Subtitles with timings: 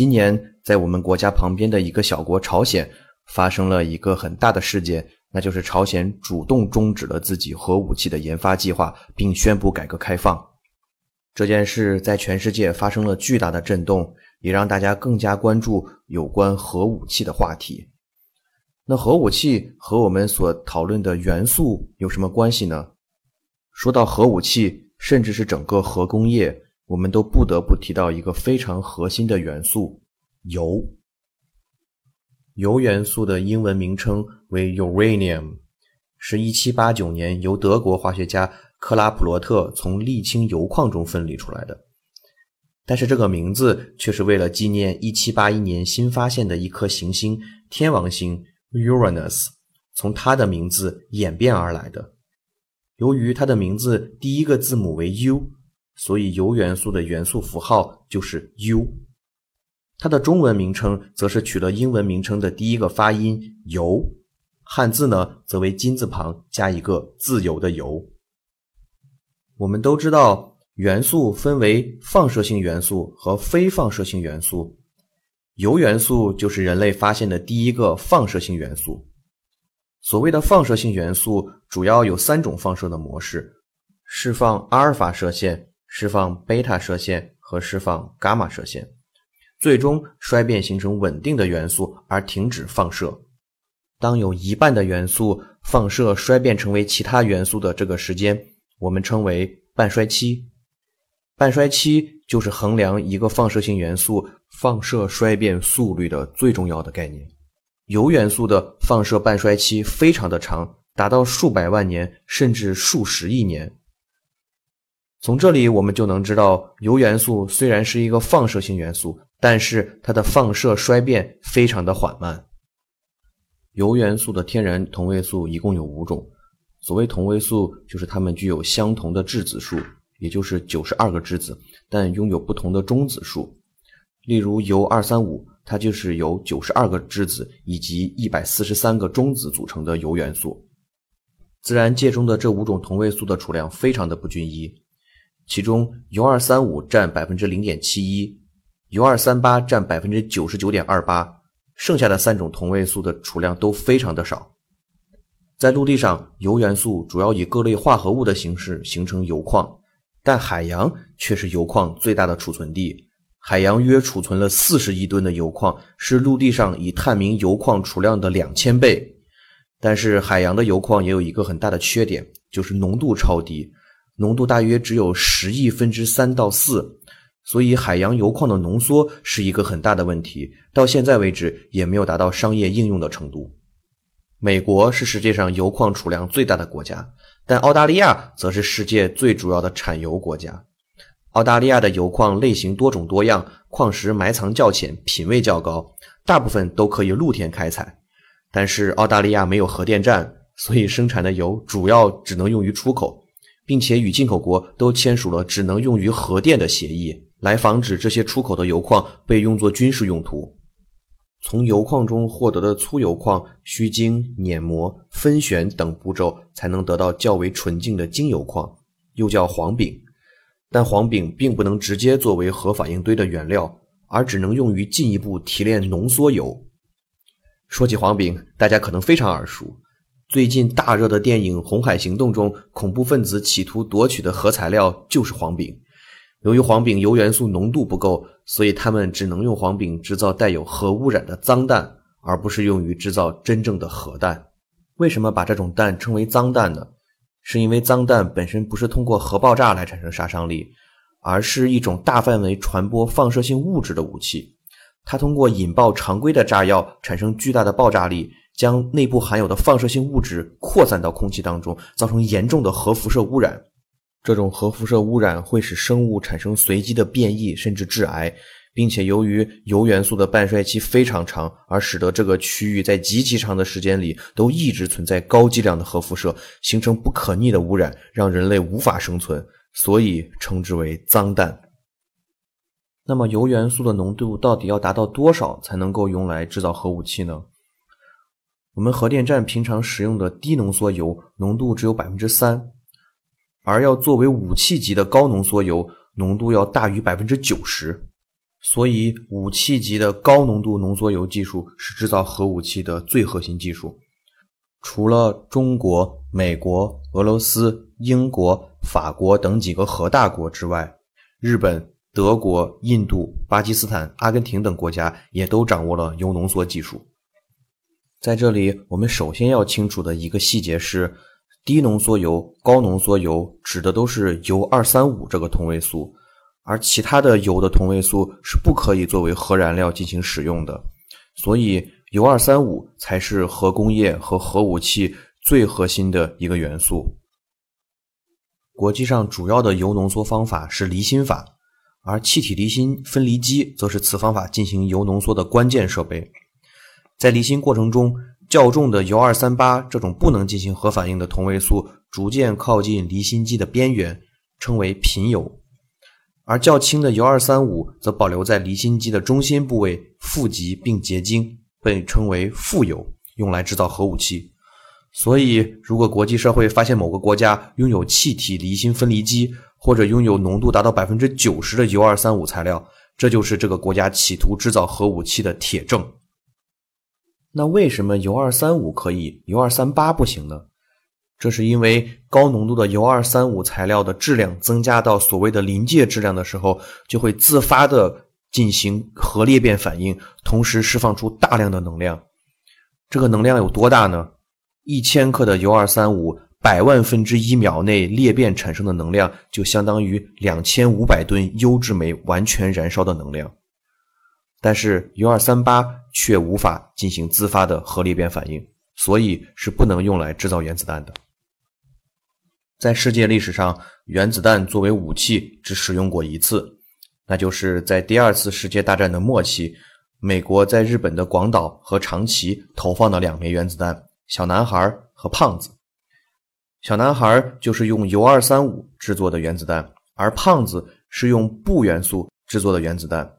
[0.00, 2.90] 今年，在我们国家旁边的一个小国朝鲜，
[3.26, 10.42] 发生了一个很大的事件，那就是朝鲜主动终止了自己核武器的研发计划，并宣布改革开放。
[11.34, 17.86] 这件事在全世界发生了巨大的震动，也让大家更加关注有关核武器的话题。
[18.86, 22.88] 那核武器和我们所讨论的元素有什么关系呢？
[23.74, 26.58] 说到核武器，甚至是整个核工业。
[26.90, 30.02] 我们都不得不提到一个非常核心的元素——
[30.50, 30.98] 铀。
[32.56, 35.58] 铀元素的英文名称为 uranium，
[36.18, 41.86] 是一七八九年由德国化学家克拉普罗特从沥青铀矿中分离出来的。
[42.84, 49.46] 但是这个名字却是为了纪念一七八一年新发现的一颗行星——天王星 Uranus，
[49.94, 52.14] 从它的名字演变而来的。
[52.96, 55.52] 由于它的名字第一个字母为 U。
[56.02, 58.86] 所以，铀元素的元素符号就是 U，
[59.98, 64.10] 它的中文名称则是取了英文名称的第一个发音“铀”，
[64.64, 68.02] 汉字呢则为金字旁加一个自由的“由”。
[69.58, 74.74] 我们都知道，元素分为放射性元素和非放射性元素，
[75.56, 79.06] 铀元素就是人类发现的第一个放射性元素。
[80.00, 83.52] 所谓的放射性元素，主要有三种放射的模式：
[84.06, 85.66] 释放阿尔法射线。
[85.92, 88.88] 释放贝塔射线和释放伽马射线，
[89.58, 93.20] 最终衰变形成稳定的元素而停止放射。
[93.98, 98.40] 当有一半的元素放射衰变成为其他元素的这个时间，
[98.78, 100.48] 我们称为半衰期。
[101.36, 104.26] 半衰期就是衡量一个放射性元素
[104.60, 107.26] 放射衰变速率的最重要的概念。
[107.86, 113.70] 铀元素的放射半衰期非常的长，达到数百万年甚至数十亿年。
[115.22, 122.42] 从这里我们就能知道，铀元素虽然是一个放射性元素，但是它的放射衰变非常的缓慢。
[123.74, 126.26] 铀元素的天然同位素一共有五种，
[126.80, 129.78] 所谓同位素，就是它们具有相同的质子数，
[130.20, 131.54] 也就是九十二个质子，
[131.90, 133.54] 但拥有不同的中子数。
[134.24, 140.66] 例如铀二三五，它就是由九十二个质子以及一百四十三个中子组成的铀元素。
[141.60, 144.79] 自然界中的这五种同位素的储量非常的不均一。
[145.50, 148.40] 其中，铀二三五占百分之零点七一，
[148.90, 151.28] 铀二三八占百分之九十九点二八，
[151.74, 154.48] 剩下的三种同位素的储量都非常的少。
[155.58, 159.68] 在陆地上，铀元素主要以各类化合物的形式形成铀矿，
[160.22, 160.88] 但海洋
[161.18, 163.08] 却是铀矿最大的储存地。
[163.40, 169.04] 海洋约储存了四十亿吨的铀矿，是陆地上已探明铀矿储量的两千倍。
[169.80, 173.68] 但是，海洋的铀矿也有一个很大的缺点，就是浓度超低。
[174.20, 177.00] 浓度大约只有十亿分之三到四，
[177.42, 180.50] 所以海洋油矿的浓缩是一个很大的问题。
[180.74, 183.56] 到现在为止，也没有达到商业应用的程度。
[184.38, 187.08] 美国是世界上油矿储量最大的国家，
[187.46, 190.66] 但澳大利亚则是世界最主要的产油国家。
[191.30, 195.94] 澳大利亚的油矿类型多种多样，矿石埋藏较浅，品位较高，
[196.26, 197.98] 大部分都可以露天开采。
[198.52, 203.24] 但是澳大利亚没有核电站，所以生产的油主要只能用于出口。
[203.70, 210.52] 并且与进口国都签署了只能用于核电的协议，来防止这些出口的油矿被用作军事用途。
[211.40, 218.68] 从油矿中获得的粗油矿需经碾磨、分选等步骤才能得到较为纯净的精油矿，
[219.14, 219.96] 又叫黄饼。
[220.68, 223.72] 但黄饼并不能直接作为核反应堆的原料，
[224.08, 226.60] 而只能用于进一步提炼浓缩油。
[227.68, 229.72] 说起黄饼，大家可能非常耳熟。
[230.30, 235.76] 最近大热的电影《红海行动》中，恐怖分子企图夺取的核材料就是黄饼。
[236.42, 244.40] 由于黄饼铀元素浓度不够，所以他们只能用黄饼制造带有核污染的脏弹，而不是用于制造真正的核弹。
[244.98, 246.86] 为什么把这种弹称为脏弹呢？
[247.42, 250.68] 是因为脏弹本身不是通过核爆炸来产生杀伤力，
[251.22, 254.54] 而是一种大范围传播放射性物质的武器。
[255.04, 258.30] 它通过引爆常规的炸药，产生巨大的爆炸力。
[258.60, 263.58] 将内部含有的放射性物质扩散到空气当中，造成严重的核辐射污染。
[264.22, 268.30] 这种核辐射污染会使生物产生随机的变异，甚至致癌，
[268.74, 279.42] 并且由于铀元素的半衰期非常长，而使得这个区域在极其长的时间里都一直存在高剂量的核辐射，形成不可逆的污染，让人类无法生存，
[279.72, 281.58] 所以称之为脏弹。
[283.06, 287.40] 那么铀元素的浓度到底要达到多少才能够用来制造核武器呢？
[288.80, 292.70] 我们核电站平常使用的低浓缩铀浓度只有百分之三，
[293.62, 298.08] 而要作为武器级的高浓缩铀浓度要大于百分之九十。
[298.62, 303.98] 所以，武器级的高浓度浓缩铀技术是制造核武器的最核心技术。
[304.80, 310.90] 除了中国、美国、俄罗斯、英国、法国等几个核大国之外，
[311.38, 317.06] 日本、德国、印度、巴基斯坦、阿根廷等国家也都掌握了铀浓缩技术。
[318.20, 321.10] 在这里，我们首先要清楚的一个细节是，
[321.64, 326.14] 低浓缩铀、高浓缩铀指的都是铀二三五这个同位素。
[326.62, 330.78] 而其他的铀的同位素是不可以作为核燃料进行使用的，
[331.34, 331.82] 所以
[332.12, 337.16] 铀二三五才是核工业和核武器最核心的一个元素。
[338.74, 341.46] 国际上主要的铀浓缩方法是离心法，
[342.02, 346.30] 而气体离心分离机则是此方法进行铀浓缩的关键设备。
[347.20, 348.16] 在离心过程中，
[348.48, 354.18] 较重的铀二三八这种不能进行核反应的同位素逐渐靠近离心机的边缘，
[354.58, 355.60] 称为贫铀。
[356.46, 363.06] 而较轻的铀二三五则保留在离心机的中心部位富集并结晶，被称为富铀，
[363.36, 364.50] 用来制造核武器。
[365.12, 372.82] 所以，如果国际社会发现某个国家拥有气体离心分离机，或者拥有浓度达到百分之九十的铀二三五材料，
[373.18, 376.02] 这就是这个国家企图制造核武器的铁证。
[377.52, 380.60] 那为什么铀二三五可以，铀二三八不行呢？
[381.38, 392.20] 这是因为高浓度的铀二三五材料的质量增加到所谓的临界质量的时候，就会自发的进行核裂变反应，同时释放出大量的能量。
[393.08, 394.28] 这个能量有多大呢？
[394.84, 403.50] 一千克的铀二三五百万分之一秒内裂变产生的能量，就相当于两千五百吨优质煤完全燃烧的能量。
[404.60, 408.64] 但是铀二三八却无法进行自发的核裂变反应，
[408.96, 411.14] 所以是不能用来制造原子弹的。
[412.78, 416.78] 在世界历史上，原子弹作为武器只使用过一次，
[417.26, 419.74] 那就是在第二次世界大战的末期，
[420.18, 425.70] 美国在日本的广岛和长崎投放了两枚原子弹“小男孩”和“胖子”。
[426.82, 433.30] 小男孩就是用铀二三五制作的原子弹，而胖子是用钚元素制作的原子弹。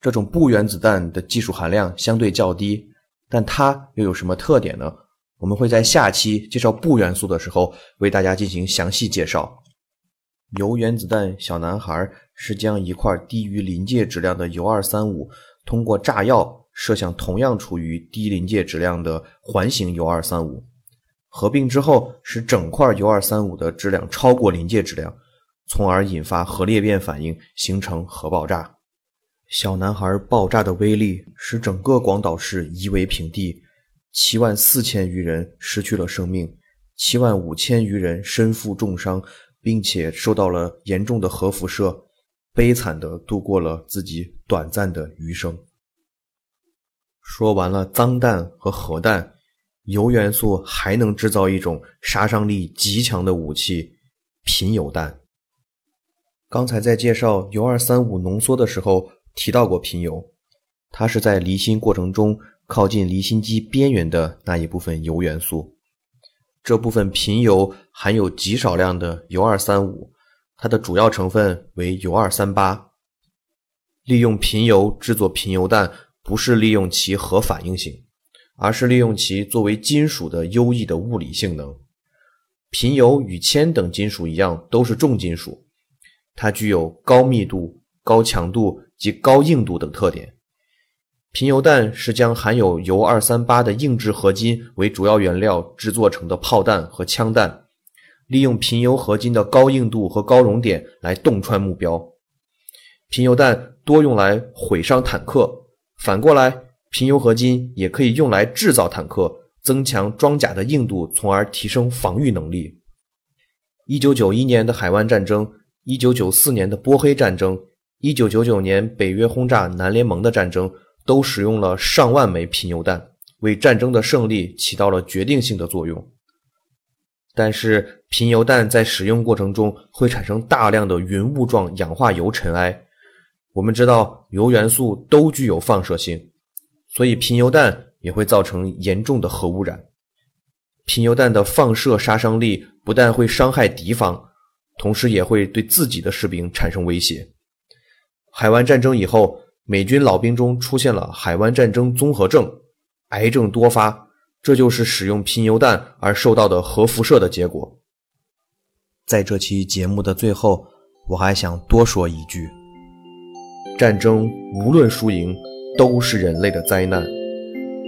[0.00, 2.86] 这种钚原子弹的技术含量相对较低，
[3.28, 4.92] 但它又有什么特点呢？
[5.38, 9.62] 我们会在下期介绍钚元素的时候为大家进行详细介绍。
[10.52, 15.28] 铀原子弹小男孩是将一块低于临界质量的铀二三五
[15.64, 20.64] 通过炸药射向同样处于低临界质量的环形铀二三五，
[21.28, 25.12] 合并之后使整块铀二三五的质量超过临界质量，
[25.66, 28.75] 从而引发核裂变反应，形成核爆炸。
[29.48, 33.62] 小男孩爆炸的威力使整个广岛市夷为平地。
[34.12, 36.56] 七万四千余人失去了生命，
[36.96, 39.22] 七万五千余人身负重伤，
[39.60, 42.04] 并且受到了严重的核辐射，
[42.54, 45.58] 悲惨地度过了自己短暂的余生。
[47.20, 49.34] 说完了脏弹和核弹，
[49.84, 53.96] 铀元素还能制造一种杀伤力极强的武器——
[54.46, 55.20] 贫铀弹。
[56.48, 60.32] 刚才在介绍铀二三五浓缩的时候提到过贫铀，
[60.90, 62.36] 它是在离心过程中。
[62.68, 65.76] 靠近离心机边缘的那一部分铀元素，
[66.64, 70.12] 这部分贫铀含有极少量的铀二三五，
[70.56, 72.90] 它的主要成分为铀二三八。
[74.02, 75.92] 利用贫铀制作贫铀弹，
[76.24, 78.04] 不是利用其核反应性，
[78.56, 81.72] 而是利用其作为金属的优异的物理性能。
[82.70, 85.64] 贫铀与铅等金属一样，都是重金属，
[86.34, 90.32] 它具有高密度、高强度及高硬度等特点。
[91.32, 97.64] 贫铀弹是将含有铀二三八的硬质合金为主要原料制作成的炮弹和枪弹，
[98.28, 102.00] 利用贫铀合金的高硬度和高熔点来洞穿目标。
[103.08, 105.50] 贫铀弹多用来毁伤坦克，
[105.98, 106.56] 反过来，
[106.90, 112.80] 贫铀合金也可以用来制造坦克，增强装甲的硬度，从而提升防御能力。
[113.86, 117.60] 一九九一年的海湾战争，一九九四年的波黑战争，
[118.00, 120.72] 一九九九年北约轰炸南联盟的战争。
[121.06, 126.04] 都使用了上万枚贫铀弹，为战争的胜利起到了决定性的作用。
[127.32, 132.76] 但是，贫铀弹在使用过程中会产生大量的云雾状氧化铀尘埃，
[133.52, 136.20] 我们知道铀元素都具有放射性，
[136.88, 139.80] 所以贫铀弹也会造成严重的核污染。
[140.86, 144.20] 贫铀弹的放射杀伤力不但会伤害敌方，
[144.78, 147.28] 同时也会对自己的士兵产生威胁。
[148.38, 152.46] 海湾战争以后，美军老兵中出现了海湾战争综合症，
[153.08, 154.08] 癌症多发，
[154.42, 157.78] 这就是使用贫铀弹而受到的核辐射的结果。
[159.06, 160.66] 在这期节目的最后，
[161.08, 162.46] 我还想多说一句：
[163.78, 164.28] 战争
[164.62, 165.34] 无论输赢，
[165.78, 167.06] 都是人类的灾难。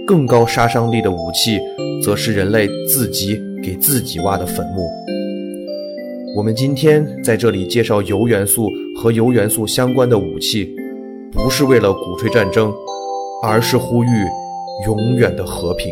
[0.07, 1.59] 更高杀伤力的武器，
[2.03, 4.89] 则是人类自己给自己挖的坟墓。
[6.39, 10.73] 我们今天在这里介绍铀元素和铀元素相关的武器，
[11.33, 12.73] 不是为了鼓吹战争，
[13.43, 14.07] 而是呼吁
[14.85, 15.91] 永远的和平。